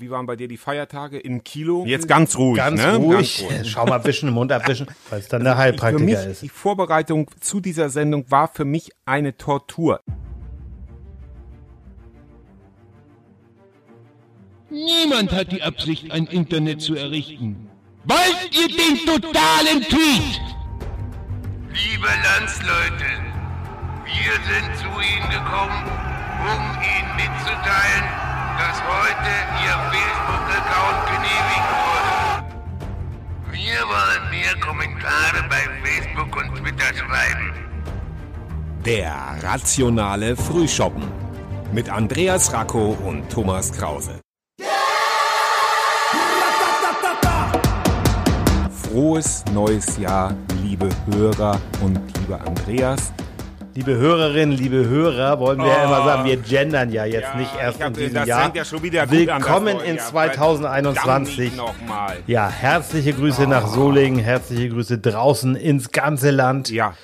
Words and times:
Wie 0.00 0.08
waren 0.08 0.24
bei 0.24 0.34
dir 0.34 0.48
die 0.48 0.56
Feiertage 0.56 1.18
in 1.18 1.44
Kilo? 1.44 1.84
Jetzt 1.84 2.08
ganz 2.08 2.34
ruhig, 2.38 2.56
ganz 2.56 2.80
ne? 2.80 2.96
ruhig. 2.96 3.44
Ganz 3.46 3.52
ruhig. 3.52 3.70
Schau 3.70 3.84
mal 3.84 3.96
abwischen, 3.96 4.30
im 4.30 4.34
Mund 4.34 4.50
abwischen, 4.50 4.86
weil 5.10 5.20
es 5.20 5.28
dann 5.28 5.44
der 5.44 5.58
Heilpraktiker 5.58 6.02
mich, 6.02 6.14
ist. 6.14 6.40
Die 6.40 6.48
Vorbereitung 6.48 7.30
zu 7.38 7.60
dieser 7.60 7.90
Sendung 7.90 8.24
war 8.30 8.48
für 8.48 8.64
mich 8.64 8.92
eine 9.04 9.36
Tortur. 9.36 10.00
Niemand 14.70 15.32
hat 15.32 15.52
die 15.52 15.62
Absicht, 15.62 16.10
ein 16.10 16.24
Internet 16.24 16.80
zu 16.80 16.94
errichten. 16.94 17.68
Wollt 18.04 18.58
ihr 18.58 18.68
den 18.68 19.04
totalen 19.04 19.82
Tweet? 19.82 20.40
Liebe 21.74 22.08
Landsleute, 22.24 23.04
wir 24.06 24.32
sind 24.48 24.76
zu 24.78 24.86
Ihnen 24.86 25.28
gekommen, 25.28 25.84
um 26.40 26.62
Ihnen 26.80 27.16
mitzuteilen, 27.16 28.29
dass 28.60 28.78
heute 28.94 29.32
Ihr 29.64 29.76
Facebook-Account 29.90 31.00
genehmigt 31.12 31.68
wurde. 31.80 32.12
Wir 33.52 33.80
wollen 33.94 34.22
mehr 34.30 34.54
Kommentare 34.60 35.40
bei 35.48 35.62
Facebook 35.82 36.36
und 36.36 36.48
Twitter 36.56 36.90
schreiben. 36.94 37.54
Der 38.84 39.36
rationale 39.42 40.36
Frühschoppen 40.36 41.04
mit 41.72 41.88
Andreas 41.88 42.52
Racco 42.52 42.98
und 43.06 43.30
Thomas 43.30 43.72
Krause. 43.72 44.20
Frohes 48.82 49.44
neues 49.54 49.96
Jahr, 49.96 50.34
liebe 50.62 50.90
Hörer 51.06 51.58
und 51.80 51.98
lieber 52.18 52.40
Andreas. 52.42 53.12
Liebe 53.80 53.96
Hörerinnen, 53.96 54.58
liebe 54.58 54.86
Hörer, 54.86 55.40
wollen 55.40 55.56
wir 55.56 55.64
oh. 55.64 55.68
ja 55.68 55.84
immer 55.84 56.04
sagen, 56.04 56.24
wir 56.26 56.36
gendern 56.36 56.92
ja 56.92 57.06
jetzt 57.06 57.30
ja, 57.32 57.36
nicht 57.36 57.56
erst 57.58 57.80
in 57.80 57.94
diesem 57.94 58.26
Jahr. 58.26 58.54
Ja 58.54 59.10
Willkommen 59.10 59.80
in 59.80 59.98
2021. 59.98 61.52
Ja, 62.26 62.50
herzliche 62.50 63.14
Grüße 63.14 63.44
oh. 63.46 63.48
nach 63.48 63.66
Solingen, 63.68 64.18
herzliche 64.18 64.68
Grüße 64.68 64.98
draußen 64.98 65.56
ins 65.56 65.92
ganze 65.92 66.30
Land. 66.30 66.68
Ja. 66.68 66.94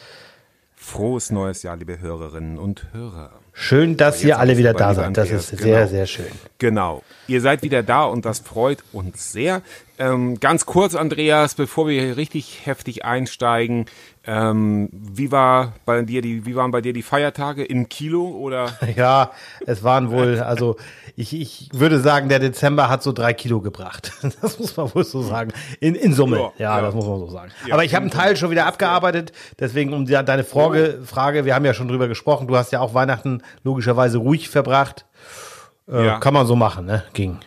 Frohes 0.75 1.31
neues 1.31 1.63
Jahr, 1.63 1.79
liebe 1.79 1.99
Hörerinnen 1.99 2.59
und 2.59 2.89
Hörer. 2.93 3.31
Schön, 3.55 3.97
dass 3.97 4.23
ihr 4.23 4.39
alle 4.39 4.59
wieder 4.59 4.75
da 4.75 4.93
seid. 4.93 5.17
Das 5.17 5.31
ist 5.31 5.49
sehr, 5.49 5.79
genau. 5.79 5.87
sehr 5.89 6.07
schön. 6.07 6.27
Genau. 6.59 7.03
Ihr 7.27 7.41
seid 7.41 7.63
wieder 7.63 7.83
da 7.83 8.05
und 8.05 8.27
das 8.27 8.41
freut 8.41 8.85
uns 8.93 9.33
sehr. 9.33 9.63
Ähm, 9.99 10.39
ganz 10.41 10.67
kurz, 10.67 10.95
Andreas, 10.95 11.55
bevor 11.55 11.89
wir 11.89 12.01
hier 12.01 12.17
richtig 12.17 12.67
heftig 12.67 13.05
einsteigen, 13.05 13.87
ähm, 14.27 14.89
wie 14.93 15.33
war 15.33 15.73
bei 15.85 16.03
dir 16.03 16.21
die, 16.21 16.45
wie 16.45 16.55
waren 16.57 16.71
bei 16.71 16.81
dir 16.81 16.93
die 16.93 17.03
Feiertage 17.03 17.65
in 17.65 17.89
Kilo 17.89 18.29
oder? 18.29 18.77
Ja, 18.97 19.31
es 19.67 19.83
waren 19.83 20.11
wohl, 20.11 20.41
also 20.41 20.77
ich, 21.17 21.39
ich 21.39 21.71
würde 21.73 22.01
sagen, 22.01 22.29
der 22.29 22.39
Dezember 22.39 22.89
hat 22.89 23.03
so 23.03 23.13
drei 23.13 23.33
Kilo 23.33 23.61
gebracht. 23.61 24.13
Das 24.43 24.59
muss 24.59 24.77
man 24.77 24.95
wohl 24.95 25.05
so 25.05 25.23
sagen. 25.23 25.53
In, 25.81 25.95
in 25.95 26.13
Summe, 26.13 26.37
ja, 26.37 26.53
ja, 26.59 26.77
ja. 26.77 26.83
das 26.83 26.95
muss 26.95 27.07
man 27.07 27.19
so 27.19 27.29
sagen. 27.29 27.53
Ja, 27.67 27.75
Aber 27.75 27.85
ich 27.85 27.95
habe 27.95 28.03
einen 28.03 28.11
Teil 28.11 28.37
schon 28.37 28.51
wieder 28.51 28.67
abgearbeitet, 28.67 29.33
deswegen 29.59 29.93
um 29.93 30.07
deine 30.07 30.45
Frage, 30.45 31.01
Frage, 31.05 31.45
wir 31.45 31.55
haben 31.55 31.65
ja 31.65 31.75
schon 31.75 31.89
drüber 31.89 32.09
gesprochen, 32.09 32.47
du 32.49 32.57
hast 32.57 32.73
ja 32.73 32.81
auch 32.81 32.95
Weihnachten 32.95 33.43
logischerweise 33.65 34.19
ruhig 34.19 34.49
verbracht. 34.51 35.07
Äh, 35.89 36.19
kann 36.21 36.35
man 36.35 36.47
so 36.47 36.57
machen, 36.57 36.85
ne? 36.87 37.05
Ging. 37.13 37.39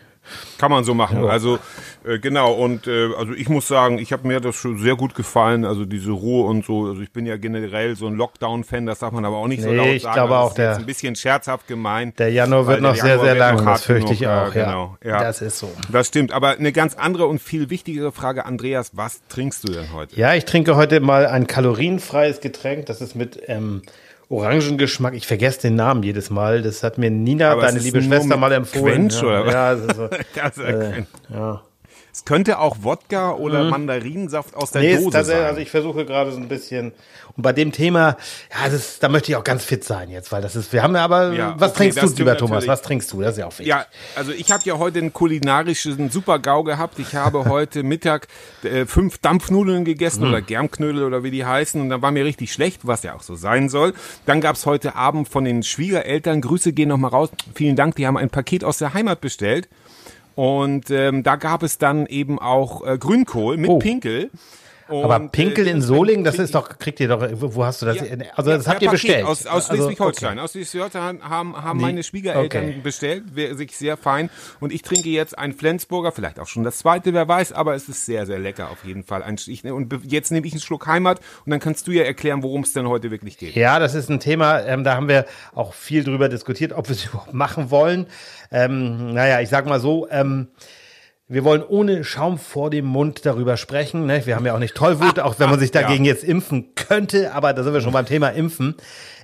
Kann 0.58 0.72
man 0.72 0.83
so 0.83 0.94
machen. 0.94 1.23
Ja. 1.23 1.30
Also 1.30 1.59
äh, 2.05 2.19
genau 2.19 2.53
und 2.53 2.88
äh, 2.88 3.09
also 3.17 3.33
ich 3.33 3.49
muss 3.49 3.67
sagen, 3.67 3.97
ich 3.99 4.11
habe 4.13 4.27
mir 4.27 4.39
das 4.39 4.55
schon 4.55 4.77
sehr 4.77 4.95
gut 4.95 5.16
gefallen. 5.16 5.66
Also 5.66 5.85
diese 5.85 6.11
Ruhe 6.11 6.47
und 6.47 6.66
so. 6.66 6.85
Also 6.88 7.02
ich 7.02 7.11
bin 7.11 7.25
ja 7.25 7.38
generell 7.38 7.95
so 7.95 8.08
ein 8.08 8.16
Lockdown-Fan. 8.16 8.85
Das 8.85 9.00
darf 9.00 9.11
man 9.11 9.25
aber 9.25 9.38
auch 9.38 9.47
nicht 9.47 9.61
so 9.61 9.69
nee, 9.69 9.75
laut 9.75 9.88
ich 9.88 10.03
sagen. 10.03 10.16
glaube 10.16 10.33
das 10.33 10.38
auch 10.44 10.53
der 10.53 10.75
ein 10.77 10.85
bisschen 10.85 11.16
scherzhaft 11.16 11.67
gemeint. 11.67 12.19
Der 12.19 12.31
Januar 12.31 12.67
wird 12.67 12.81
noch 12.81 12.95
sehr 12.95 13.19
sehr 13.19 13.35
lang. 13.35 13.63
Das 13.66 13.83
fürchte 13.83 14.13
ich 14.13 14.27
auch. 14.27 14.53
Ja, 14.53 14.66
genau. 14.66 14.97
Ja. 15.03 15.23
Das 15.23 15.41
ist 15.41 15.59
so. 15.59 15.72
Das 15.91 16.07
stimmt. 16.07 16.31
Aber 16.31 16.52
eine 16.52 16.72
ganz 16.72 16.95
andere 16.95 17.27
und 17.27 17.41
viel 17.41 17.69
wichtigere 17.69 18.11
Frage, 18.11 18.45
Andreas: 18.45 18.91
Was 18.94 19.22
trinkst 19.27 19.67
du 19.67 19.73
denn 19.73 19.94
heute? 19.94 20.16
Ja, 20.16 20.33
ich 20.33 20.45
trinke 20.45 20.75
heute 20.75 21.00
mal 21.00 21.27
ein 21.27 21.47
kalorienfreies 21.47 22.41
Getränk. 22.41 22.85
Das 22.85 23.02
ist 23.02 23.16
mit 23.16 23.41
ähm, 23.47 23.81
Orangengeschmack. 24.29 25.16
Ich 25.16 25.25
vergesse 25.25 25.62
den 25.62 25.75
Namen 25.75 26.03
jedes 26.03 26.29
Mal. 26.29 26.62
Das 26.62 26.84
hat 26.84 26.97
mir 26.97 27.09
Nina, 27.09 27.51
Aber 27.51 27.63
deine 27.63 27.79
liebe 27.79 28.01
Schwester, 28.01 28.38
mal 28.38 28.51
empfohlen. 28.51 29.09
Quench, 29.09 29.22
ja, 29.22 29.41
oder? 29.41 29.51
ja, 29.51 29.75
das 29.75 29.85
ist 29.85 29.95
so, 29.95 30.09
das 30.35 30.57
ist 30.57 30.63
äh, 30.63 31.03
ja. 31.29 31.63
Es 32.12 32.25
könnte 32.25 32.59
auch 32.59 32.78
Wodka 32.81 33.34
oder 33.34 33.64
mhm. 33.64 33.70
Mandarinsaft 33.70 34.56
aus 34.56 34.72
der 34.72 34.81
nee, 34.81 34.97
Dose 34.97 35.24
sein. 35.24 35.44
Also 35.44 35.62
ich 35.62 35.70
versuche 35.70 36.06
gerade 36.06 36.31
so 36.31 36.38
ein 36.38 36.47
bisschen. 36.47 36.92
Und 37.38 37.44
bei 37.44 37.53
dem 37.53 37.72
Thema, 37.72 38.18
ja, 38.52 38.70
das 38.70 39.00
da 39.00 39.09
möchte 39.09 39.31
ich 39.31 39.36
auch 39.36 39.44
ganz 39.44 39.64
fit 39.64 39.84
sein 39.84 40.09
jetzt, 40.09 40.31
weil 40.31 40.42
das 40.42 40.56
ist. 40.56 40.74
Wir 40.74 40.84
haben 40.84 40.96
ja 40.96 41.03
aber. 41.03 41.34
Ja, 41.34 41.56
was 41.58 41.72
okay, 41.72 41.92
trinkst 41.92 42.18
du, 42.18 42.24
lieber 42.24 42.38
Thomas? 42.38 42.68
Was 42.68 42.81
trinkst 42.81 43.12
du? 43.14 43.22
Das 43.22 43.34
ist 43.34 43.38
ja 43.38 43.46
auch 43.46 43.52
wichtig. 43.52 43.68
Ja, 43.68 43.86
also 44.16 44.31
ich 44.31 44.52
habe 44.52 44.64
ja 44.66 44.78
heute 44.78 45.00
einen 45.00 45.14
kulinarischen 45.14 46.09
Super-GAU 46.09 46.64
gehabt. 46.64 47.00
Ich 47.00 47.16
habe 47.16 47.46
heute 47.50 47.84
Mittag 47.84 48.28
äh, 48.64 48.86
fünf 48.86 49.20
Dampfnudeln 49.20 49.86
gegessen 49.86 50.24
mhm. 50.24 50.30
oder 50.30 50.41
Germknödel 50.41 51.03
oder 51.03 51.24
wie 51.24 51.31
die 51.31 51.46
heißen. 51.46 51.80
Und 51.80 51.90
dann 51.90 52.02
war 52.02 52.12
mir 52.12 52.26
richtig 52.26 52.52
schlecht, 52.52 52.81
was 52.84 53.03
ja 53.03 53.16
auch 53.16 53.24
so 53.24 53.36
sein 53.36 53.70
soll. 53.70 53.94
Dann 54.26 54.41
gab's 54.41 54.66
heute 54.66 54.96
Abend 54.96 55.30
von 55.30 55.46
den 55.46 55.64
Schwiegereltern, 55.64 56.41
Grüße 56.41 56.74
gehen 56.74 56.90
nochmal 56.90 57.12
raus. 57.12 57.30
Vielen 57.53 57.76
Dank, 57.76 57.96
die 57.96 58.08
haben 58.08 58.18
ein 58.18 58.30
Paket 58.30 58.64
aus 58.64 58.80
der 58.80 58.94
Heimat 58.94 59.22
bestellt. 59.22 59.70
Und 60.39 60.89
ähm, 60.89 61.22
da 61.22 61.35
gab 61.35 61.63
es 61.63 61.79
dann 61.79 62.05
eben 62.05 62.39
auch 62.39 62.88
äh, 62.88 62.97
Grünkohl 62.97 63.57
mit 63.57 63.69
oh. 63.69 63.79
Pinkel. 63.79 64.29
Und, 64.89 65.03
aber 65.03 65.19
Pinkel 65.29 65.67
äh, 65.67 65.72
in 65.72 65.81
Solingen, 65.81 66.23
das 66.23 66.39
ist 66.39 66.55
doch, 66.55 66.79
kriegt 66.79 67.00
ihr 67.00 67.07
doch, 67.07 67.22
wo 67.33 67.63
hast 67.63 67.81
du 67.81 67.85
das? 67.85 67.97
Ja, 67.97 68.03
also 68.35 68.50
das 68.50 68.66
ja, 68.66 68.72
habt 68.72 68.81
ihr 68.81 68.89
bestellt. 68.89 69.23
Aus, 69.23 69.45
aus 69.45 69.69
also, 69.69 69.83
Schleswig-Holstein. 69.83 70.33
Okay. 70.33 70.41
Aus 70.41 70.51
Schleswig-Holstein 70.51 71.22
haben, 71.22 71.55
haben 71.55 71.79
meine 71.79 72.01
Schwiegereltern 72.03 72.69
okay. 72.69 72.79
bestellt, 72.81 73.23
sich 73.35 73.78
sehr 73.78 73.97
fein. 73.97 74.29
Und 74.59 74.73
ich 74.73 74.81
trinke 74.81 75.09
jetzt 75.09 75.38
ein 75.38 75.53
Flensburger, 75.53 76.11
vielleicht 76.11 76.39
auch 76.39 76.47
schon 76.47 76.63
das 76.63 76.79
zweite, 76.79 77.13
wer 77.13 77.28
weiß, 77.28 77.53
aber 77.53 77.75
es 77.75 77.88
ist 77.88 78.05
sehr, 78.05 78.25
sehr 78.25 78.39
lecker 78.39 78.72
auf 78.72 78.83
jeden 78.83 79.03
Fall. 79.03 79.23
Ich, 79.47 79.63
und 79.63 79.94
jetzt 80.05 80.31
nehme 80.31 80.47
ich 80.47 80.53
einen 80.53 80.61
Schluck 80.61 80.88
Heimat 80.88 81.19
und 81.45 81.51
dann 81.51 81.59
kannst 81.59 81.88
du 81.88 81.91
ja 81.91 82.03
erklären, 82.03 82.41
worum 82.41 82.63
es 82.63 82.73
denn 82.73 82.88
heute 82.88 83.11
wirklich 83.11 83.38
geht. 83.38 83.55
Ja, 83.55 83.78
das 83.78 83.94
ist 83.94 84.09
ein 84.09 84.19
Thema, 84.19 84.61
ähm, 84.61 84.83
da 84.83 84.95
haben 84.95 85.07
wir 85.07 85.25
auch 85.53 85.73
viel 85.73 86.03
drüber 86.03 86.29
diskutiert, 86.29 86.73
ob 86.73 86.89
wir 86.89 86.95
es 86.95 87.05
überhaupt 87.09 87.33
machen 87.33 87.69
wollen. 87.69 88.07
Ähm, 88.51 89.13
naja, 89.13 89.39
ich 89.41 89.49
sag 89.49 89.67
mal 89.67 89.79
so, 89.79 90.07
ähm, 90.09 90.47
wir 91.31 91.44
wollen 91.44 91.62
ohne 91.62 92.03
Schaum 92.03 92.40
vor 92.40 92.72
dem 92.72 92.85
Mund 92.85 93.23
darüber 93.23 93.56
sprechen. 93.56 94.07
Ne? 94.07 94.25
Wir 94.25 94.35
haben 94.35 94.47
ja 94.47 94.56
auch 94.56 94.59
nicht 94.59 94.73
Tollwut, 94.73 95.19
auch 95.19 95.38
wenn 95.38 95.50
man 95.50 95.59
sich 95.59 95.69
dagegen 95.69 96.03
ja. 96.03 96.13
jetzt 96.13 96.23
impfen 96.23 96.73
könnte, 96.73 97.34
aber 97.34 97.53
da 97.53 97.63
sind 97.63 97.72
wir 97.72 97.81
schon 97.81 97.94
beim 97.94 98.07
Thema 98.07 98.29
Impfen. 98.29 98.75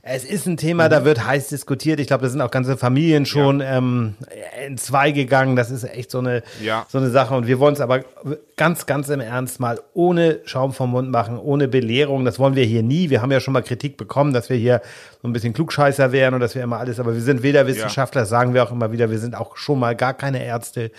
Es 0.08 0.24
ist 0.24 0.46
ein 0.46 0.56
Thema, 0.56 0.88
da 0.88 1.04
wird 1.04 1.26
heiß 1.26 1.48
diskutiert. 1.48 2.00
Ich 2.00 2.06
glaube, 2.06 2.22
da 2.22 2.30
sind 2.30 2.40
auch 2.40 2.52
ganze 2.52 2.78
Familien 2.78 3.26
schon 3.26 3.60
ja. 3.60 3.78
ähm, 3.78 4.14
in 4.68 4.78
zwei 4.78 5.10
gegangen. 5.10 5.56
Das 5.56 5.72
ist 5.72 5.84
echt 5.84 6.12
so 6.12 6.20
eine, 6.20 6.44
ja. 6.62 6.86
so 6.90 7.00
eine 7.00 7.10
Sache. 7.10 7.34
Und 7.34 7.48
wir 7.48 7.58
wollen 7.58 7.74
es 7.74 7.82
aber 7.82 8.02
ganz, 8.56 8.86
ganz 8.86 9.10
im 9.10 9.20
Ernst 9.20 9.60
mal 9.60 9.80
ohne 9.96 10.42
Schaum 10.46 10.74
vom 10.74 10.92
Mund 10.92 11.10
machen, 11.10 11.40
ohne 11.40 11.68
Belehrung. 11.68 12.24
Das 12.24 12.38
wollen 12.38 12.54
wir 12.56 12.66
hier 12.66 12.84
nie. 12.84 13.10
Wir 13.10 13.24
haben 13.24 13.32
ja 13.32 13.40
schon 13.40 13.54
mal 13.54 13.64
Kritik 13.64 13.98
bekommen, 13.98 14.32
dass 14.32 14.48
wir 14.52 14.58
hier 14.58 14.84
so 15.24 15.28
ein 15.28 15.34
bisschen 15.34 15.54
Klugscheißer 15.56 16.12
wären 16.12 16.36
und 16.36 16.40
dass 16.40 16.54
wir 16.54 16.62
immer 16.62 16.78
alles, 16.78 17.00
aber 17.00 17.16
wir 17.16 17.22
sind 17.22 17.42
weder 17.42 17.66
Wissenschaftler, 17.66 18.28
sagen 18.28 18.54
wir 18.54 18.62
auch 18.62 18.72
immer 18.72 18.92
wieder, 18.92 19.10
wir 19.10 19.18
sind 19.18 19.34
auch 19.34 19.58
schon 19.58 19.80
mal 19.80 19.96
gar 19.96 20.14
keine 20.14 20.46
Ärzte. 20.46 20.92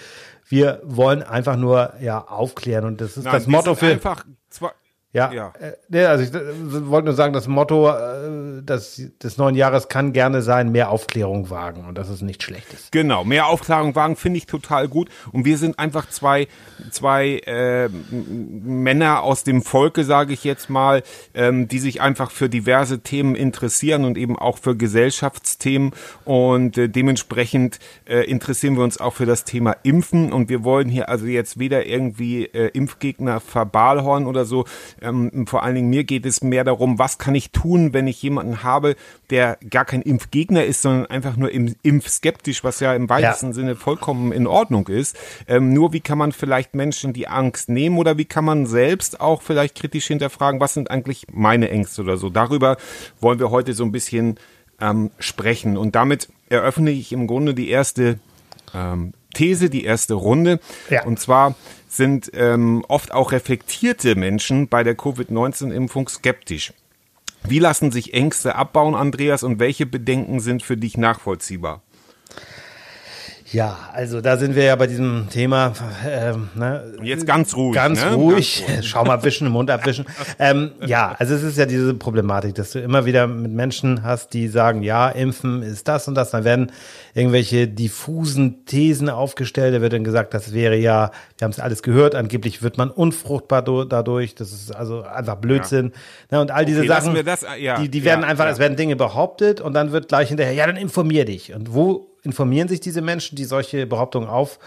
Wir 0.48 0.80
wollen 0.84 1.22
einfach 1.22 1.56
nur 1.56 1.94
ja 2.00 2.20
aufklären 2.26 2.84
und 2.84 3.00
das 3.00 3.16
ist 3.16 3.24
Nein, 3.24 3.32
das 3.34 3.46
Motto 3.46 3.74
für 3.74 3.86
einfach 3.86 4.24
zwei, 4.48 4.70
ja, 5.16 5.32
ja. 5.32 5.52
Äh, 5.90 6.04
also 6.04 6.24
ich 6.24 6.34
äh, 6.34 6.88
wollte 6.88 7.06
nur 7.06 7.14
sagen, 7.14 7.32
das 7.32 7.48
Motto 7.48 7.88
äh, 7.88 8.62
des, 8.62 9.00
des 9.22 9.38
neuen 9.38 9.54
Jahres 9.54 9.88
kann 9.88 10.12
gerne 10.12 10.42
sein, 10.42 10.70
mehr 10.72 10.90
Aufklärung 10.90 11.48
wagen 11.48 11.86
und 11.86 11.96
das 11.96 12.10
ist 12.10 12.20
nichts 12.20 12.44
Schlechtes. 12.44 12.88
Genau, 12.90 13.24
mehr 13.24 13.46
Aufklärung 13.46 13.94
wagen 13.94 14.16
finde 14.16 14.36
ich 14.36 14.46
total 14.46 14.88
gut 14.88 15.08
und 15.32 15.46
wir 15.46 15.56
sind 15.56 15.78
einfach 15.78 16.10
zwei, 16.10 16.48
zwei 16.90 17.38
äh, 17.46 17.88
Männer 18.10 19.22
aus 19.22 19.42
dem 19.42 19.62
Volke, 19.62 20.04
sage 20.04 20.34
ich 20.34 20.44
jetzt 20.44 20.68
mal, 20.68 21.02
ähm, 21.32 21.66
die 21.66 21.78
sich 21.78 22.02
einfach 22.02 22.30
für 22.30 22.50
diverse 22.50 23.00
Themen 23.00 23.34
interessieren 23.36 24.04
und 24.04 24.18
eben 24.18 24.38
auch 24.38 24.58
für 24.58 24.76
Gesellschaftsthemen 24.76 25.92
und 26.26 26.76
äh, 26.76 26.90
dementsprechend 26.90 27.78
äh, 28.04 28.28
interessieren 28.30 28.76
wir 28.76 28.84
uns 28.84 29.00
auch 29.00 29.14
für 29.14 29.26
das 29.26 29.44
Thema 29.44 29.76
Impfen 29.82 30.30
und 30.30 30.50
wir 30.50 30.62
wollen 30.62 30.90
hier 30.90 31.08
also 31.08 31.24
jetzt 31.24 31.58
weder 31.58 31.86
irgendwie 31.86 32.44
äh, 32.44 32.68
Impfgegner 32.74 33.40
verbalhorn 33.40 34.26
oder 34.26 34.44
so, 34.44 34.66
ähm, 35.06 35.46
vor 35.46 35.62
allen 35.62 35.74
Dingen 35.74 35.90
mir 35.90 36.04
geht 36.04 36.26
es 36.26 36.42
mehr 36.42 36.64
darum, 36.64 36.98
was 36.98 37.18
kann 37.18 37.34
ich 37.34 37.50
tun, 37.50 37.92
wenn 37.92 38.06
ich 38.06 38.22
jemanden 38.22 38.62
habe, 38.62 38.96
der 39.30 39.58
gar 39.70 39.84
kein 39.84 40.02
Impfgegner 40.02 40.64
ist, 40.64 40.82
sondern 40.82 41.06
einfach 41.06 41.36
nur 41.36 41.50
impfskeptisch, 41.50 42.64
was 42.64 42.80
ja 42.80 42.94
im 42.94 43.08
weitesten 43.08 43.48
ja. 43.48 43.52
Sinne 43.52 43.76
vollkommen 43.76 44.32
in 44.32 44.46
Ordnung 44.46 44.88
ist. 44.88 45.16
Ähm, 45.46 45.72
nur 45.72 45.92
wie 45.92 46.00
kann 46.00 46.18
man 46.18 46.32
vielleicht 46.32 46.74
Menschen 46.74 47.12
die 47.12 47.28
Angst 47.28 47.68
nehmen 47.68 47.98
oder 47.98 48.18
wie 48.18 48.24
kann 48.24 48.44
man 48.44 48.66
selbst 48.66 49.20
auch 49.20 49.42
vielleicht 49.42 49.76
kritisch 49.76 50.06
hinterfragen, 50.06 50.60
was 50.60 50.74
sind 50.74 50.90
eigentlich 50.90 51.26
meine 51.32 51.70
Ängste 51.70 52.02
oder 52.02 52.16
so. 52.16 52.30
Darüber 52.30 52.76
wollen 53.20 53.38
wir 53.38 53.50
heute 53.50 53.74
so 53.74 53.84
ein 53.84 53.92
bisschen 53.92 54.38
ähm, 54.80 55.10
sprechen. 55.18 55.76
Und 55.76 55.94
damit 55.94 56.28
eröffne 56.48 56.90
ich 56.90 57.12
im 57.12 57.26
Grunde 57.26 57.54
die 57.54 57.70
erste 57.70 58.18
ähm, 58.74 59.12
These, 59.36 59.70
die 59.70 59.84
erste 59.84 60.14
Runde. 60.14 60.60
Ja. 60.90 61.04
Und 61.04 61.20
zwar 61.20 61.54
sind 61.88 62.30
ähm, 62.34 62.84
oft 62.88 63.12
auch 63.12 63.32
reflektierte 63.32 64.16
Menschen 64.16 64.68
bei 64.68 64.82
der 64.82 64.94
Covid-19-Impfung 64.94 66.08
skeptisch. 66.08 66.72
Wie 67.44 67.58
lassen 67.58 67.92
sich 67.92 68.14
Ängste 68.14 68.56
abbauen, 68.56 68.94
Andreas, 68.94 69.42
und 69.42 69.60
welche 69.60 69.86
Bedenken 69.86 70.40
sind 70.40 70.62
für 70.62 70.76
dich 70.76 70.96
nachvollziehbar? 70.96 71.82
Ja, 73.52 73.78
also 73.92 74.20
da 74.20 74.36
sind 74.36 74.56
wir 74.56 74.64
ja 74.64 74.74
bei 74.74 74.88
diesem 74.88 75.28
Thema. 75.30 75.72
Ähm, 76.04 76.48
ne, 76.56 76.94
Jetzt 77.02 77.26
ganz 77.26 77.54
ruhig. 77.54 77.74
Ganz 77.74 78.04
ne? 78.04 78.14
ruhig. 78.14 78.64
Schaum 78.82 79.08
abwischen, 79.08 79.48
Mund 79.48 79.70
abwischen. 79.70 80.04
ähm, 80.40 80.72
ja, 80.84 81.14
also 81.16 81.34
es 81.34 81.44
ist 81.44 81.56
ja 81.56 81.64
diese 81.64 81.94
Problematik, 81.94 82.56
dass 82.56 82.72
du 82.72 82.80
immer 82.80 83.06
wieder 83.06 83.28
mit 83.28 83.52
Menschen 83.52 84.02
hast, 84.02 84.34
die 84.34 84.48
sagen, 84.48 84.82
ja, 84.82 85.08
Impfen 85.08 85.62
ist 85.62 85.86
das 85.86 86.08
und 86.08 86.16
das. 86.16 86.30
Dann 86.30 86.44
werden 86.44 86.72
irgendwelche 87.14 87.68
diffusen 87.68 88.64
Thesen 88.66 89.08
aufgestellt. 89.08 89.74
Da 89.74 89.80
wird 89.80 89.92
dann 89.92 90.04
gesagt, 90.04 90.34
das 90.34 90.52
wäre 90.52 90.76
ja, 90.76 91.12
wir 91.38 91.44
haben 91.44 91.52
es 91.52 91.60
alles 91.60 91.84
gehört, 91.84 92.16
angeblich 92.16 92.62
wird 92.64 92.78
man 92.78 92.90
unfruchtbar 92.90 93.62
dadurch. 93.62 94.34
Das 94.34 94.52
ist 94.52 94.74
also 94.74 95.02
einfach 95.02 95.36
Blödsinn. 95.36 95.92
Ne, 96.32 96.40
und 96.40 96.50
all 96.50 96.64
diese 96.64 96.80
Okay, 96.80 96.88
lassen 96.88 97.04
Sachen, 97.06 97.16
wir 97.16 97.22
das, 97.22 97.46
ja, 97.60 97.78
die, 97.80 97.88
die 97.88 98.02
werden 98.02 98.22
ja, 98.22 98.28
einfach, 98.28 98.46
ja. 98.46 98.50
es 98.50 98.58
werden 98.58 98.76
Dinge 98.76 98.96
behauptet 98.96 99.60
und 99.60 99.72
dann 99.72 99.92
wird 99.92 100.08
gleich 100.08 100.28
hinterher, 100.28 100.52
ja, 100.52 100.66
dann 100.66 100.76
informier 100.76 101.24
dich. 101.24 101.54
Und 101.54 101.72
wo 101.72 102.15
informieren 102.26 102.68
sich 102.68 102.80
diese 102.80 103.00
Menschen, 103.00 103.36
die 103.36 103.44
solche 103.44 103.86
Behauptungen 103.86 104.28
auf, 104.28 104.58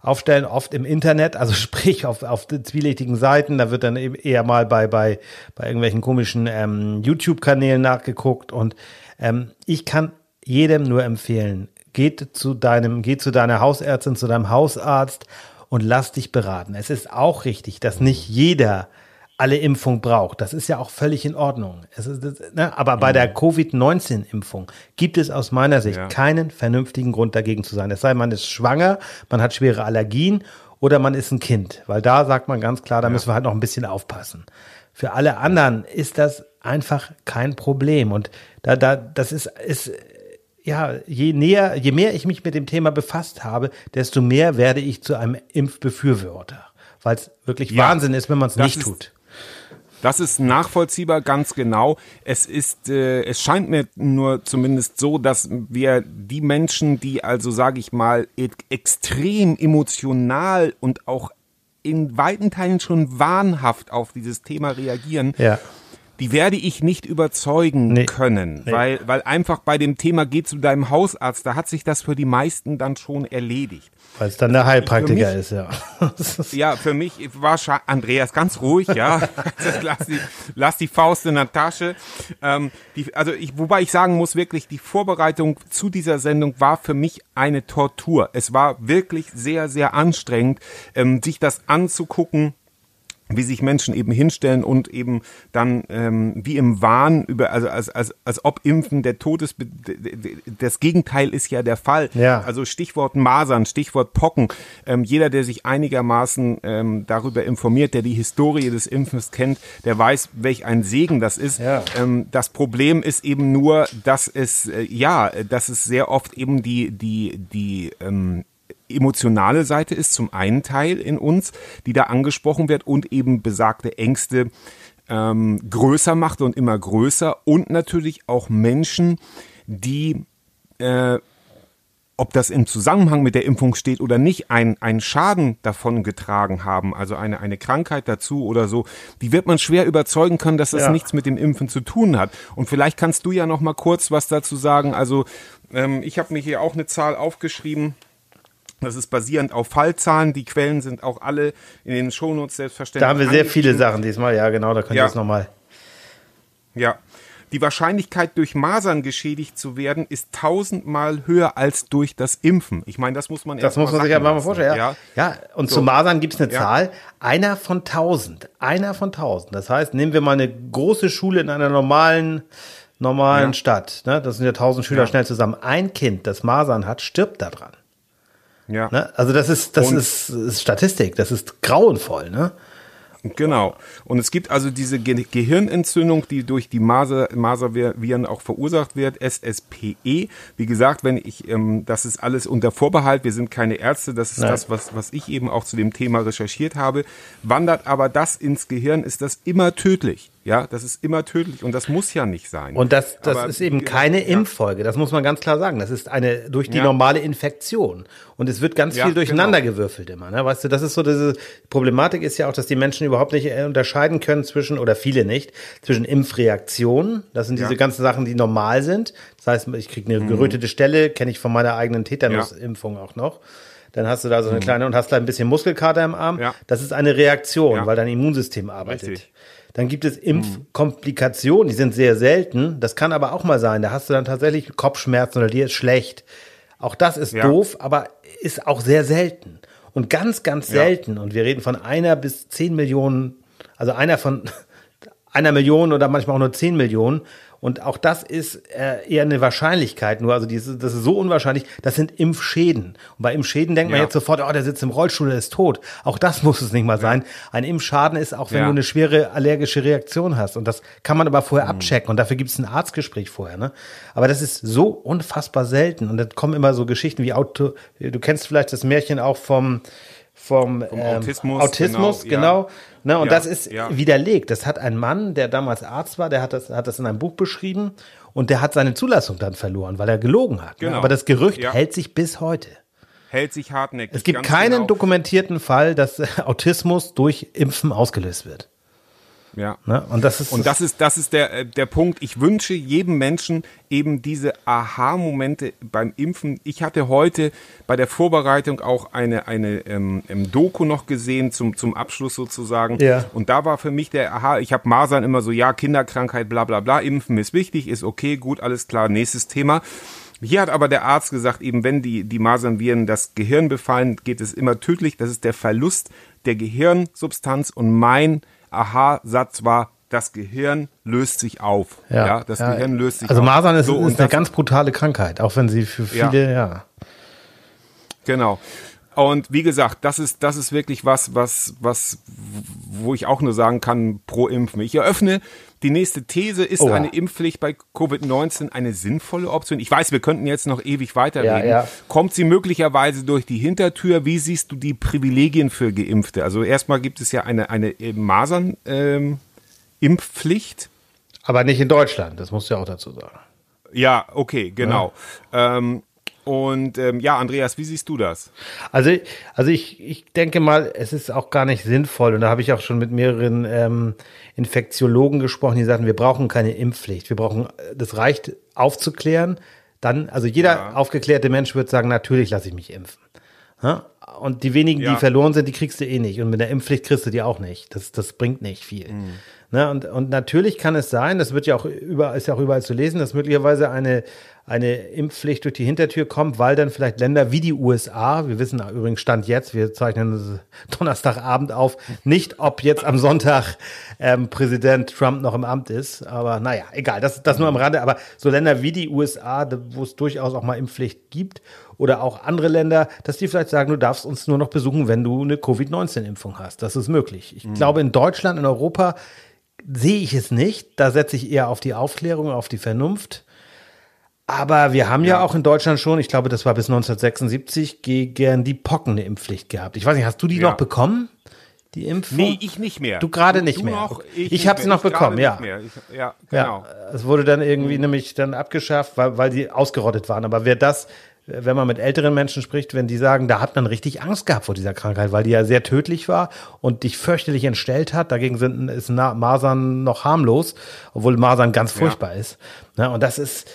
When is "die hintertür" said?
343.46-344.24, 385.74-386.26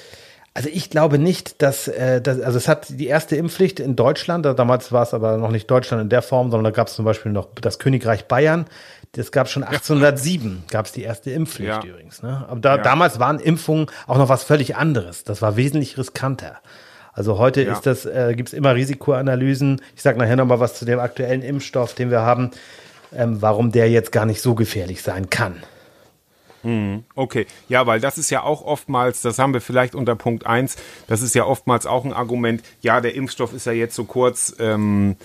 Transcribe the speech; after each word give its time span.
also 0.53 0.69
ich 0.71 0.89
glaube 0.89 1.17
nicht, 1.19 1.61
dass, 1.61 1.87
äh, 1.87 2.21
das, 2.21 2.39
also 2.41 2.57
es 2.57 2.67
hat 2.67 2.87
die 2.89 3.07
erste 3.07 3.35
Impfpflicht 3.35 3.79
in 3.79 3.95
Deutschland, 3.95 4.45
da- 4.45 4.53
damals 4.53 4.91
war 4.91 5.03
es 5.03 5.13
aber 5.13 5.37
noch 5.37 5.51
nicht 5.51 5.69
Deutschland 5.71 6.01
in 6.03 6.09
der 6.09 6.21
Form, 6.21 6.51
sondern 6.51 6.65
da 6.71 6.75
gab 6.75 6.87
es 6.87 6.93
zum 6.95 7.05
Beispiel 7.05 7.31
noch 7.31 7.47
das 7.61 7.79
Königreich 7.79 8.25
Bayern. 8.25 8.65
Das 9.13 9.31
gab 9.31 9.47
schon 9.47 9.63
1807, 9.63 10.63
gab 10.71 10.87
es 10.87 10.91
die 10.91 11.03
erste 11.03 11.29
Impfpflicht 11.31 11.69
Ja. 11.69 11.83
übrigens. 11.83 12.23
Ne? 12.23 12.45
Aber 12.49 12.59
da, 12.59 12.77
Ja. 12.77 12.81
damals 12.81 13.19
waren 13.19 13.39
Impfungen 13.39 13.87
auch 14.07 14.17
noch 14.17 14.29
was 14.29 14.43
völlig 14.43 14.75
anderes. 14.75 15.23
Das 15.23 15.41
war 15.41 15.55
wesentlich 15.55 15.97
riskanter. 15.97 16.57
Also 17.13 17.37
heute 17.37 17.61
Ja. 17.63 17.73
ist 17.73 17.85
das, 17.85 18.05
äh, 18.07 18.33
gibt 18.35 18.49
es 18.49 18.53
immer 18.53 18.73
Risikoanalysen. 18.73 19.81
Ich 19.95 20.01
sage 20.01 20.17
nachher 20.17 20.35
noch 20.35 20.45
mal 20.47 20.59
was 20.59 20.73
zu 20.79 20.85
dem 20.85 20.99
aktuellen 20.99 21.43
Impfstoff, 21.43 21.93
den 21.93 22.09
wir 22.09 22.21
haben, 22.21 22.49
ähm, 23.15 23.39
warum 23.41 23.71
der 23.71 23.87
jetzt 23.91 24.11
gar 24.11 24.25
nicht 24.25 24.41
so 24.41 24.55
gefährlich 24.55 25.03
sein 25.03 25.29
kann. 25.29 25.57
Okay, 27.15 27.45
ja, 27.67 27.85
weil 27.85 27.99
das 27.99 28.17
ist 28.17 28.29
ja 28.29 28.43
auch 28.43 28.63
oftmals, 28.63 29.21
das 29.21 29.37
haben 29.39 29.53
wir 29.53 29.61
vielleicht 29.61 29.95
unter 29.95 30.15
Punkt 30.15 30.45
eins. 30.45 30.77
das 31.07 31.21
ist 31.21 31.35
ja 31.35 31.45
oftmals 31.45 31.85
auch 31.85 32.05
ein 32.05 32.13
Argument, 32.13 32.63
ja, 32.81 33.01
der 33.01 33.15
Impfstoff 33.15 33.53
ist 33.53 33.65
ja 33.65 33.73
jetzt 33.73 33.95
so 33.95 34.05
kurz, 34.05 34.55
ähm, 34.59 35.15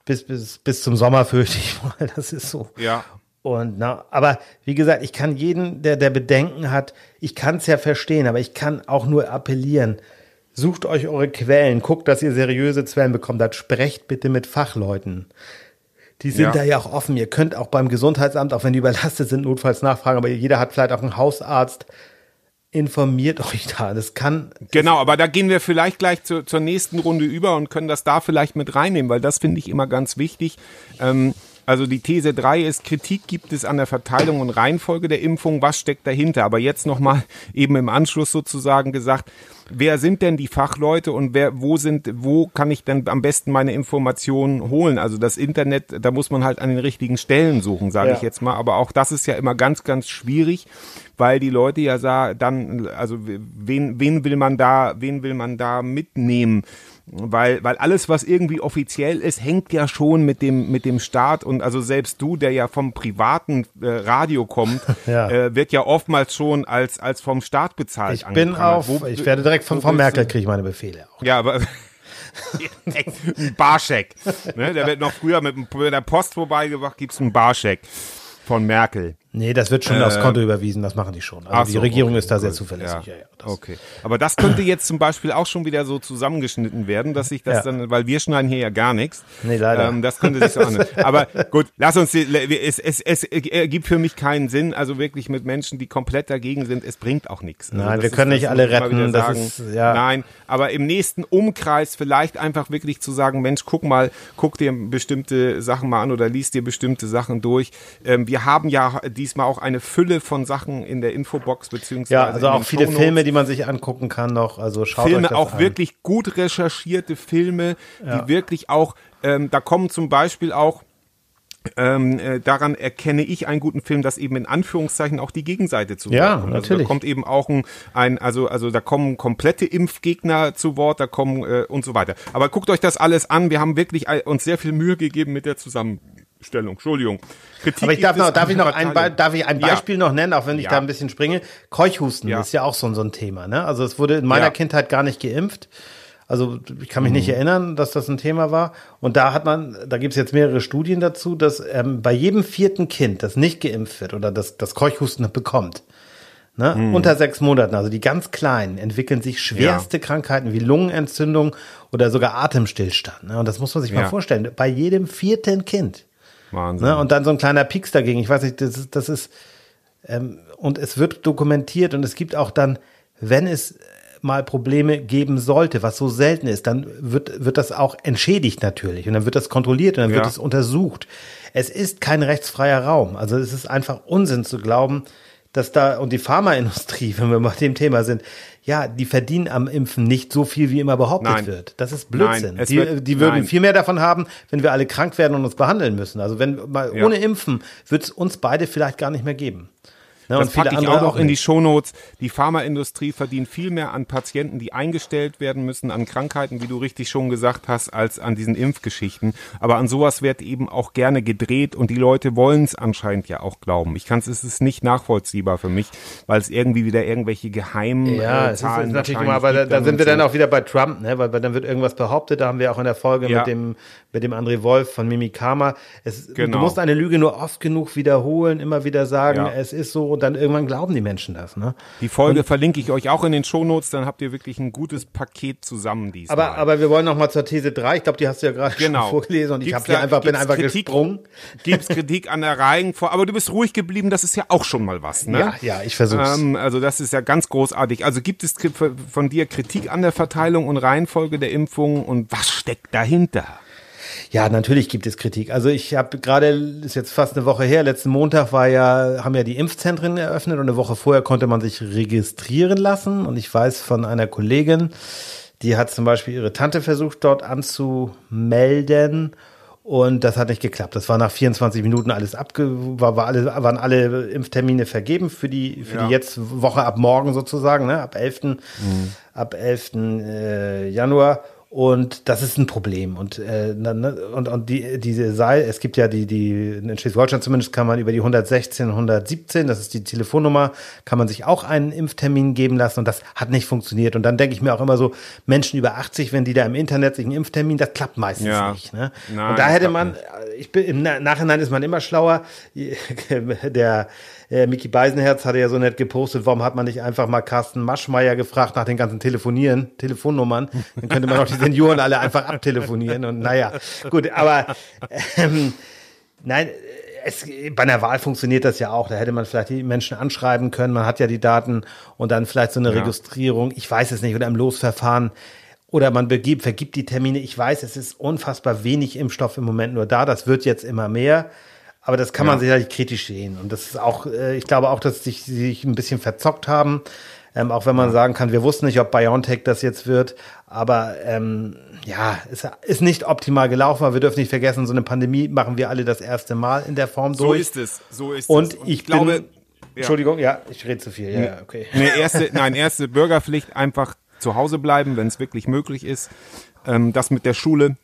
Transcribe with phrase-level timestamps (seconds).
[0.05, 2.09] Bis, bis, bis zum Sommer fürchte ich mal.
[2.15, 2.69] Das ist so.
[2.77, 3.05] Ja.
[3.43, 7.67] Und na, aber wie gesagt, ich kann jeden, der, der Bedenken hat, ich kann es
[7.67, 9.97] ja verstehen, aber ich kann auch nur appellieren.
[10.53, 15.25] Sucht euch eure Quellen, guckt, dass ihr seriöse Quellen bekommt, habt, sprecht bitte mit Fachleuten.
[16.21, 16.51] Die sind Ja.
[16.51, 17.17] da ja auch offen.
[17.17, 20.71] Ihr könnt auch beim Gesundheitsamt, auch wenn die überlastet sind, notfalls nachfragen, aber jeder hat
[20.71, 21.85] vielleicht auch einen Hausarzt.
[22.71, 23.93] Informiert euch da.
[23.93, 24.51] Das kann.
[24.71, 28.03] Genau, aber da gehen wir vielleicht gleich zu, zur nächsten Runde über und können das
[28.03, 30.57] da vielleicht mit reinnehmen, weil das finde ich immer ganz wichtig.
[30.99, 31.33] Ähm,
[31.65, 35.61] also die These 3 ist, Kritik gibt es an der Verteilung und Reihenfolge der Impfung.
[35.61, 36.43] Was steckt dahinter?
[36.43, 39.31] Aber jetzt nochmal eben im Anschluss sozusagen gesagt,
[39.69, 43.51] wer sind denn die Fachleute und wer, wo sind, wo kann ich denn am besten
[43.51, 44.97] meine Informationen holen?
[44.97, 48.15] Also das Internet, da muss man halt an den richtigen Stellen suchen, sage Ja.
[48.15, 48.55] ich jetzt mal.
[48.55, 50.67] Aber auch das ist ja immer ganz, ganz schwierig,
[51.17, 55.81] weil die Leute ja dann, also wen, wen will man da, wen will man da
[55.81, 56.63] mitnehmen?
[57.05, 61.43] Weil, weil alles, was irgendwie offiziell ist, hängt ja schon mit dem, mit dem Staat
[61.43, 65.29] und also selbst du, der ja vom privaten äh, Radio kommt, Ja.
[65.29, 68.15] äh, wird ja oftmals schon als, als vom Staat bezahlt.
[68.15, 71.21] Ich bin auf, Wo- ich werde direkt von Frau Merkel kriege ich meine Befehle auch.
[71.21, 71.59] ja, aber
[72.85, 74.15] ein Barscheck.
[74.55, 74.73] Ne?
[74.73, 77.81] Der wird noch früher mit, mit der Post vorbeigebracht, gibt's einen Barscheck
[78.45, 79.15] von Merkel.
[79.35, 81.47] Nee, das wird schon aufs Konto überwiesen, das machen die schon.
[81.47, 82.57] Also die so, Regierung okay, ist da sehr gut.
[82.57, 83.07] zuverlässig.
[83.07, 83.13] Ja.
[83.15, 83.77] Ja, das- okay.
[84.03, 87.65] Aber das könnte jetzt zum Beispiel auch schon wieder so zusammengeschnitten werden, dass sich das
[87.65, 87.71] Ja.
[87.71, 89.23] dann, weil wir schneiden hier ja gar nichts.
[89.41, 89.87] Nee, leider.
[89.89, 90.85] Ähm, das könnte sich so anhören.
[90.97, 92.27] Aber gut, lass uns, die-
[92.61, 96.67] es, es, es ergibt für mich keinen Sinn, also wirklich mit Menschen, die komplett dagegen
[96.67, 97.71] sind, es bringt auch nichts.
[97.71, 99.39] Also Nein, wir können das nicht alle retten, das sagen.
[99.39, 99.95] ist- ja.
[99.95, 104.71] Nein, aber im nächsten Umkreis vielleicht einfach wirklich zu sagen, Mensch, guck mal, guck dir
[104.71, 107.71] bestimmte Sachen mal an oder liest dir bestimmte Sachen durch.
[108.05, 112.25] Ähm, wir haben ja diesmal auch eine Fülle von Sachen in der Infobox beziehungsweise Ja,
[112.25, 113.01] also auch viele Shownotes.
[113.03, 114.59] Filme, die man sich angucken kann noch.
[114.59, 115.59] Also schaut euch Filme, das auch an.
[115.59, 120.83] wirklich gut recherchierte Filme, die wirklich auch, ähm, da kommen zum Beispiel auch,
[121.77, 125.95] ähm, äh, daran erkenne ich einen guten Film, dass eben in Anführungszeichen auch die Gegenseite
[125.95, 126.47] zu Wort Ja, kommt.
[126.51, 126.71] natürlich.
[126.71, 130.99] Also da kommt eben auch ein, ein also, also da kommen komplette Impfgegner zu Wort,
[130.99, 132.15] da kommen äh, und so weiter.
[132.33, 133.49] Aber guckt euch das alles an.
[133.49, 135.55] Wir haben wirklich äh, uns sehr viel Mühe gegeben mit der
[136.43, 136.73] Zusammenstellung.
[136.73, 137.19] Entschuldigung.
[137.61, 139.67] Kritik Aber ich darf noch, darf ich noch ein, Be- darf ich ein Ja.
[139.67, 140.71] Beispiel noch nennen, auch wenn ich Ja.
[140.71, 141.41] da ein bisschen springe.
[141.69, 142.41] Keuchhusten Ja.
[142.41, 143.65] ist ja auch so, ein- so ein Thema, ne?
[143.65, 144.51] Also es wurde in meiner Ja.
[144.51, 145.69] Kindheit gar nicht geimpft.
[146.27, 147.33] Also ich kann mich nicht Mhm.
[147.33, 148.73] erinnern, dass das ein Thema war.
[149.01, 152.43] Und da hat man, da gibt es jetzt mehrere Studien dazu, dass ähm, bei jedem
[152.43, 155.83] vierten Kind, das nicht geimpft wird oder das, das Keuchhusten bekommt,
[156.55, 156.95] ne, Mhm.
[156.95, 161.55] unter sechs Monaten, also die ganz Kleinen, entwickeln sich schwerste Krankheiten wie Lungenentzündung
[161.91, 163.23] oder sogar Atemstillstand.
[163.25, 163.37] Ne?
[163.37, 164.09] Und das muss man sich mal Ja.
[164.09, 164.49] vorstellen.
[164.55, 166.05] Bei jedem vierten Kind.
[166.53, 166.87] Wahnsinn.
[166.87, 166.97] Ne?
[166.97, 168.19] Und dann so ein kleiner Pieks dagegen.
[168.19, 169.31] Ich weiß nicht, das ist, das ist
[170.07, 172.79] ähm, und es wird dokumentiert und es gibt auch dann,
[173.19, 173.75] wenn es
[174.21, 179.05] mal Probleme geben sollte, was so selten ist, dann wird, wird das auch entschädigt natürlich
[179.07, 180.29] und dann wird das kontrolliert und dann wird Ja.
[180.29, 181.07] es untersucht.
[181.51, 183.17] Es ist kein rechtsfreier Raum.
[183.17, 185.03] Also es ist einfach Unsinn zu glauben,
[185.51, 188.21] dass da, und die Pharmaindustrie, wenn wir mal dem Thema sind,
[188.65, 191.47] ja, die verdienen am Impfen nicht so viel, wie immer behauptet Nein.
[191.47, 191.73] wird.
[191.77, 192.55] Das ist Blödsinn.
[192.55, 193.43] Nein, die, wird- die würden nein.
[193.45, 196.21] viel mehr davon haben, wenn wir alle krank werden und uns behandeln müssen.
[196.21, 197.05] Also wenn mal Ja.
[197.05, 199.69] ohne Impfen wird es uns beide vielleicht gar nicht mehr geben.
[200.29, 201.37] Ne, Das packe ich auch noch in die.
[201.37, 201.93] Shownotes.
[202.21, 206.77] Die Pharmaindustrie verdient viel mehr an Patienten, die eingestellt werden müssen, an Krankheiten, wie du
[206.77, 209.33] richtig schon gesagt hast, als an diesen Impfgeschichten.
[209.59, 213.41] Aber an sowas wird eben auch gerne gedreht und die Leute wollen es anscheinend ja
[213.41, 213.95] auch glauben.
[213.95, 215.87] Ich kann es, es ist nicht nachvollziehbar für mich,
[216.27, 219.59] weil es irgendwie wieder irgendwelche geheimen Ja, äh, es ist Zahlen natürlich immer, aber da,
[219.61, 221.17] gibt da dann sind wir dann auch wieder bei Trump, ne?
[221.17, 223.39] weil, weil dann wird irgendwas behauptet, da haben wir auch in der Folge Ja.
[223.39, 223.75] mit dem
[224.13, 225.73] mit dem André Wolf von Mimikama.
[226.03, 226.57] Es, Genau.
[226.57, 229.51] Du musst eine Lüge nur oft genug wiederholen, immer wieder sagen, Ja.
[229.51, 231.57] es ist so und dann irgendwann glauben die Menschen das.
[231.57, 231.75] Ne?
[232.01, 235.05] Die Folge verlinke ich euch auch in den Shownotes, dann habt ihr wirklich ein gutes
[235.05, 236.39] Paket zusammen diesmal.
[236.39, 237.97] Aber, aber wir wollen noch mal zur These 3.
[237.97, 239.01] Ich glaube, die hast du ja gerade Genau.
[239.01, 240.85] schon vorgelesen und ich Gibt's habe hier da- einfach, bin einfach Kritik?
[240.85, 241.19] gesprungen.
[241.63, 244.85] Gibt's Kritik an der Reihenfolge, aber du bist ruhig geblieben, das ist ja auch schon
[244.85, 245.39] mal was, ne?
[245.39, 246.37] Ja, ja, ich versuch's.
[246.37, 248.05] Ähm, also das ist ja ganz großartig.
[248.05, 248.53] Also gibt es
[249.11, 253.45] von dir Kritik an der Verteilung und Reihenfolge der Impfungen und was steckt dahinter?
[254.31, 255.51] Ja, natürlich gibt es Kritik.
[255.51, 259.35] Also ich habe gerade, ist jetzt fast eine Woche her, letzten Montag war ja, haben
[259.35, 263.25] ja die Impfzentren eröffnet und eine Woche vorher konnte man sich registrieren lassen.
[263.25, 264.89] Und ich weiß von einer Kollegin,
[265.61, 269.35] die hat zum Beispiel ihre Tante versucht, dort anzumelden.
[269.83, 270.95] Und das hat nicht geklappt.
[270.95, 272.69] Das war nach 24 Minuten alles abge,
[273.01, 276.05] war, war alle, waren alle Impftermine vergeben für die, für Ja.
[276.07, 278.57] die jetzt Woche ab morgen sozusagen, ne, ab 11.
[279.33, 279.91] ab 11.
[279.95, 281.43] Äh, Januar.
[281.73, 283.17] Und das ist ein Problem.
[283.17, 287.73] Und, äh, und, und die, diese Seil, es gibt ja die, die, in Schleswig-Holstein zumindest
[287.73, 291.91] kann man über die 116, 117, das ist die Telefonnummer, kann man sich auch einen
[291.91, 294.15] Impftermin geben lassen und das hat nicht funktioniert.
[294.15, 295.15] Und dann denke ich mir auch immer so,
[295.47, 298.71] Menschen über 80, wenn die da im Internet sich einen Impftermin, das klappt meistens Ja.
[298.71, 298.93] nicht.
[298.93, 299.11] Ne?
[299.33, 300.15] Nein, und da hätte man,
[300.63, 302.43] ich bin, im Na- Nachhinein ist man immer schlauer.
[303.63, 304.07] Der
[304.49, 307.81] äh, Mickey Beisenherz hatte ja so nett gepostet, warum hat man nicht einfach mal Carsten
[307.81, 310.69] Maschmeyer gefragt nach den ganzen Telefonieren, Telefonnummern?
[310.95, 313.73] Dann könnte man auch die Senioren alle einfach abtelefonieren und naja,
[314.09, 314.67] gut, aber
[315.35, 315.73] ähm,
[316.43, 316.69] nein,
[317.25, 317.45] es,
[317.75, 319.09] bei einer Wahl funktioniert das ja auch.
[319.09, 320.93] Da hätte man vielleicht die Menschen anschreiben können.
[320.93, 321.83] Man hat ja die Daten
[322.17, 323.71] und dann vielleicht so eine Registrierung.
[323.75, 324.35] Ich weiß es nicht.
[324.35, 325.31] Oder im Losverfahren.
[325.93, 327.37] Oder man begibt, vergibt die Termine.
[327.37, 330.25] Ich weiß, es ist unfassbar wenig Impfstoff im Moment nur da.
[330.25, 331.51] Das wird jetzt immer mehr.
[332.01, 333.59] Aber das kann man sicherlich kritisch sehen.
[333.61, 336.67] Und das ist auch, äh, ich glaube auch, dass sich, sie sich ein bisschen verzockt
[336.67, 337.03] haben.
[337.53, 340.33] Ähm, auch wenn man sagen kann, wir wussten nicht, ob BioNTech das jetzt wird.
[340.65, 341.75] Aber ähm,
[342.07, 344.03] ja, es ist nicht optimal gelaufen.
[344.03, 346.95] Aber wir dürfen nicht vergessen, so eine Pandemie machen wir alle das erste Mal in
[346.95, 347.61] der Form So durch.
[347.61, 348.79] ist es, so ist Und es.
[348.87, 349.45] ich glaube, bin,
[349.93, 351.29] Entschuldigung, ja, ich rede zu viel.
[351.29, 351.85] Ja, ja, okay.
[351.93, 356.29] Eine erste, nein, erste Bürgerpflicht einfach zu Hause bleiben, wenn es wirklich möglich ist.
[356.85, 357.95] Ähm, das mit der Schule,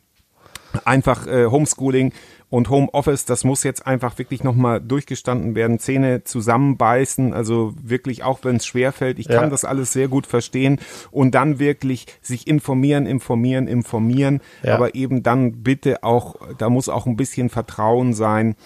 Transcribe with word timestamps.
einfach 0.84 1.26
äh, 1.26 1.46
Homeschooling 1.46 2.12
und 2.48 2.68
Homeoffice, 2.68 3.24
das 3.26 3.44
muss 3.44 3.62
jetzt 3.62 3.86
einfach 3.86 4.18
wirklich 4.18 4.42
nochmal 4.42 4.80
durchgestanden 4.80 5.54
werden. 5.54 5.78
Zähne 5.78 6.24
zusammenbeißen, 6.24 7.32
also 7.32 7.74
wirklich, 7.80 8.24
auch 8.24 8.40
wenn 8.42 8.56
es 8.56 8.66
schwerfällt, 8.66 9.18
ich 9.20 9.28
kann 9.28 9.44
Ja. 9.44 9.50
das 9.50 9.64
alles 9.64 9.92
sehr 9.92 10.08
gut 10.08 10.26
verstehen 10.26 10.80
und 11.12 11.34
dann 11.36 11.58
wirklich 11.60 12.06
sich 12.22 12.48
informieren, 12.48 13.06
informieren, 13.06 13.68
informieren, 13.68 14.40
Ja. 14.64 14.74
aber 14.74 14.94
eben 14.96 15.22
dann 15.22 15.62
bitte 15.62 16.02
auch, 16.02 16.36
da 16.58 16.70
muss 16.70 16.88
auch 16.88 17.06
ein 17.06 17.16
bisschen 17.16 17.50
Vertrauen 17.50 18.14
sein. 18.14 18.56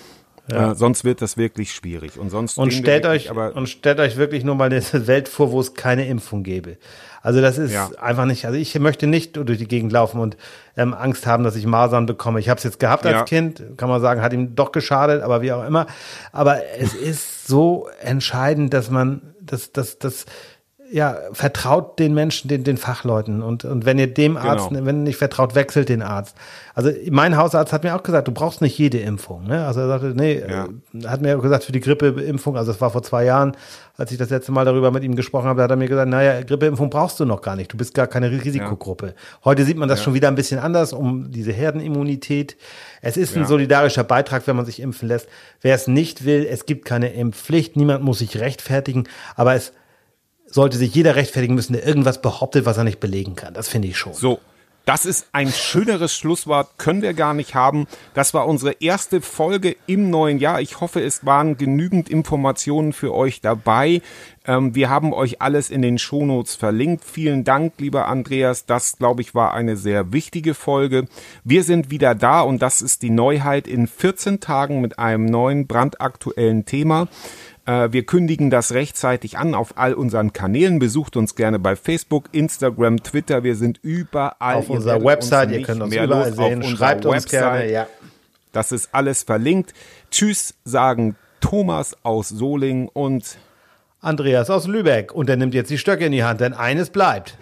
Äh, 0.49 0.75
sonst 0.75 1.05
wird 1.05 1.23
das 1.23 1.37
wirklich 1.37 1.73
schwierig. 1.73 2.19
Und 2.19 2.29
sonst 2.31 2.59
Und 2.59 2.73
stellt 2.73 3.07
euch, 3.07 3.31
aber 3.31 3.57
und 3.57 3.67
stellt 3.69 3.99
euch 3.99 4.17
wirklich 4.17 4.45
nur 4.45 4.55
mal 4.55 4.67
eine 4.67 4.83
Welt 5.07 5.29
vor, 5.29 5.53
wo 5.53 5.61
es 5.61 5.75
keine 5.75 6.07
Impfung 6.07 6.43
gäbe. 6.43 6.77
Also 7.23 7.41
das 7.41 7.57
ist 7.57 7.73
Ja. 7.73 7.91
einfach 7.99 8.27
nicht, 8.27 8.45
also 8.45 8.59
ich 8.59 8.79
möchte 8.79 9.07
nicht 9.07 9.37
durch 9.37 9.57
die 9.57 9.67
Gegend 9.67 9.91
laufen 9.93 10.21
und 10.21 10.37
ähm, 10.77 10.93
Angst 10.93 11.27
haben, 11.27 11.43
dass 11.45 11.57
ich 11.57 11.65
Masern 11.67 12.05
bekomme. 12.05 12.39
Ich 12.41 12.51
habe 12.51 12.59
es 12.59 12.65
jetzt 12.65 12.79
gehabt 12.79 13.07
als 13.07 13.15
Ja. 13.15 13.25
Kind, 13.25 13.63
kann 13.79 13.89
man 13.89 14.03
sagen, 14.03 14.21
hat 14.21 14.35
ihm 14.35 14.55
doch 14.55 14.73
geschadet, 14.73 15.23
aber 15.23 15.41
wie 15.41 15.53
auch 15.53 15.65
immer. 15.67 15.87
Aber 16.33 16.59
es 16.79 16.93
ist 16.93 17.47
so 17.47 17.89
entscheidend, 18.03 18.75
dass 18.75 18.91
man, 18.91 19.23
dass, 19.41 19.73
dass, 19.73 19.99
dass, 19.99 20.27
ja, 20.93 21.17
vertraut 21.33 21.99
den 21.99 22.15
Menschen, 22.15 22.49
den, 22.49 22.63
den 22.63 22.77
Fachleuten. 22.77 23.43
Und, 23.43 23.65
und 23.65 23.85
wenn 23.85 23.99
ihr 23.99 24.07
dem 24.13 24.37
Arzt, 24.37 24.69
Genau. 24.69 24.85
wenn 24.87 24.97
ihr 24.99 25.03
nicht 25.05 25.17
vertraut, 25.17 25.55
wechselt 25.55 25.89
den 25.89 26.03
Arzt. 26.03 26.37
Also 26.75 26.91
mein 27.11 27.37
Hausarzt 27.37 27.73
hat 27.73 27.85
mir 27.85 27.97
auch 27.97 28.03
gesagt, 28.03 28.29
du 28.29 28.33
brauchst 28.33 28.61
nicht 28.61 28.77
jede 28.79 28.99
Impfung. 28.99 29.45
Ne? 29.47 29.67
Also 29.67 29.81
er 29.81 29.89
sagte, 29.89 30.13
nee, 30.15 30.41
Ja. 30.49 30.67
äh, 30.95 31.07
hat 31.07 31.21
mir 31.23 31.37
gesagt, 31.39 31.65
für 31.65 31.73
die 31.73 31.81
Grippeimpfung, 31.81 32.57
also 32.57 32.71
das 32.71 32.81
war 32.81 32.91
vor 32.91 33.03
zwei 33.03 33.25
Jahren, 33.25 33.57
als 33.97 34.13
ich 34.13 34.19
das 34.19 34.31
letzte 34.31 34.53
Mal 34.53 34.65
darüber 34.65 34.91
mit 34.91 35.03
ihm 35.05 35.17
gesprochen 35.17 35.47
habe, 35.49 35.59
da 35.59 35.65
hat 35.65 35.71
er 35.71 35.77
mir 35.77 35.89
gesagt, 35.89 36.09
naja, 36.09 36.43
Grippeimpfung 36.43 36.91
brauchst 36.91 37.19
du 37.19 37.25
noch 37.25 37.43
gar 37.43 37.57
nicht. 37.57 37.73
Du 37.73 37.77
bist 37.77 37.95
gar 37.95 38.07
keine 38.07 38.31
Risikogruppe. 38.31 39.15
Heute 39.45 39.65
sieht 39.65 39.77
man 39.79 39.89
das 39.89 40.03
schon 40.03 40.15
wieder 40.15 40.29
ein 40.29 40.35
bisschen 40.35 40.59
anders, 40.61 40.93
um 40.93 41.31
diese 41.31 41.53
Herdenimmunität. 41.53 42.57
Es 43.03 43.17
ist 43.17 43.37
ein 43.37 43.43
Ja. 43.43 43.49
solidarischer 43.49 44.05
Beitrag, 44.05 44.47
wenn 44.47 44.57
man 44.57 44.67
sich 44.67 44.81
impfen 44.81 45.09
lässt. 45.09 45.29
Wer 45.61 45.75
es 45.75 45.87
nicht 45.87 46.25
will, 46.25 46.47
es 46.49 46.67
gibt 46.67 46.85
keine 46.85 47.13
Impfpflicht, 47.13 47.77
niemand 47.77 48.03
muss 48.05 48.19
sich 48.19 48.39
rechtfertigen, 48.39 49.05
aber 49.37 49.55
es 49.55 49.73
sollte 50.55 50.77
sich 50.77 50.95
jeder 50.95 51.17
rechtfertigen 51.17 51.57
müssen, 51.57 51.73
der 51.73 51.85
irgendwas 51.85 52.23
behauptet, 52.23 52.65
was 52.65 52.77
er 52.77 52.85
nicht 52.85 53.01
belegen 53.01 53.35
kann. 53.35 53.55
Das 53.55 53.67
finde 53.67 53.89
ich 53.89 53.99
schon. 53.99 54.15
So, 54.15 54.39
das 54.85 55.05
ist 55.05 55.27
ein 55.33 55.49
schöneres 55.49 56.15
Schlusswort, 56.15 56.79
können 56.79 57.03
wir 57.03 57.13
gar 57.13 57.35
nicht 57.35 57.57
haben. 57.57 57.89
Das 58.13 58.35
war 58.35 58.47
unsere 58.47 58.77
erste 58.79 59.21
Folge 59.21 59.77
im 59.89 60.11
neuen 60.11 60.39
Jahr. 60.39 60.61
Ich 60.61 60.81
hoffe, 60.81 61.01
es 61.01 61.27
waren 61.27 61.57
genügend 61.57 62.09
Informationen 62.09 62.93
für 62.93 63.13
euch 63.13 63.41
dabei. 63.41 64.01
Ähm, 64.47 64.77
wir 64.77 64.91
haben 64.91 65.13
euch 65.13 65.43
alles 65.43 65.71
in 65.71 65.83
den 65.83 65.99
Shownotes 65.99 66.55
verlinkt. 66.55 67.03
Vielen 67.05 67.43
Dank, 67.43 67.73
lieber 67.79 68.07
Andreas. 68.07 68.65
Das, 68.65 68.97
glaube 68.97 69.23
ich, 69.23 69.35
war 69.35 69.55
eine 69.55 69.77
sehr 69.77 70.13
wichtige 70.13 70.55
Folge. 70.55 71.07
Wir 71.43 71.65
sind 71.65 71.91
wieder 71.91 72.15
da 72.15 72.43
und 72.43 72.63
das 72.63 72.81
ist 72.81 73.03
die 73.03 73.11
Neuheit 73.11 73.67
in 73.67 73.89
14 73.89 74.39
Tagen 74.39 74.81
mit 74.81 75.01
einem 75.01 75.25
neuen 75.25 75.67
brandaktuellen 75.67 76.65
Thema. 76.65 77.09
Äh, 77.67 77.93
Wir 77.93 78.05
kündigen 78.05 78.51
das 78.51 78.73
rechtzeitig 78.73 79.39
an 79.39 79.55
auf 79.55 79.77
all 79.77 79.95
unseren 79.95 80.33
Kanälen. 80.33 80.79
Besucht 80.79 81.17
uns 81.17 81.35
gerne 81.35 81.59
bei 81.59 81.77
Facebook, 81.77 82.25
Instagram, 82.33 83.03
Twitter. 83.03 83.43
Wir 83.43 83.57
sind 83.57 83.79
überall. 83.83 84.57
Auf 84.57 84.71
unserer 84.71 85.03
werdet 85.03 85.05
uns 85.05 85.31
Website, 85.31 85.51
ihr 85.51 85.63
könnt 85.63 85.83
uns 85.83 85.95
mehr 85.95 86.05
überall 86.05 86.29
los. 86.31 86.39
Auf 86.39 86.49
sehen. 86.49 86.63
unserer 86.63 86.77
Schreibt 86.77 87.07
uns 87.07 87.15
Website. 87.25 87.41
gerne, 87.41 87.73
ja. 87.73 87.87
Das 88.53 88.73
ist 88.73 88.91
alles 88.93 89.23
verlinkt. 89.23 89.73
Tschüss, 90.11 90.55
sagen 90.65 91.17
Thomas 91.41 91.97
aus 92.03 92.29
Solingen 92.29 92.89
und 92.89 93.37
Andreas 94.01 94.51
aus 94.51 94.67
Lübeck 94.67 95.13
und 95.13 95.29
er 95.31 95.37
nimmt 95.37 95.55
jetzt 95.55 95.71
die 95.71 95.79
Stöcke 95.79 96.07
in 96.07 96.13
die 96.13 96.25
Hand, 96.25 96.41
denn 96.41 96.53
eines 96.53 96.91
bleibt. 96.91 97.37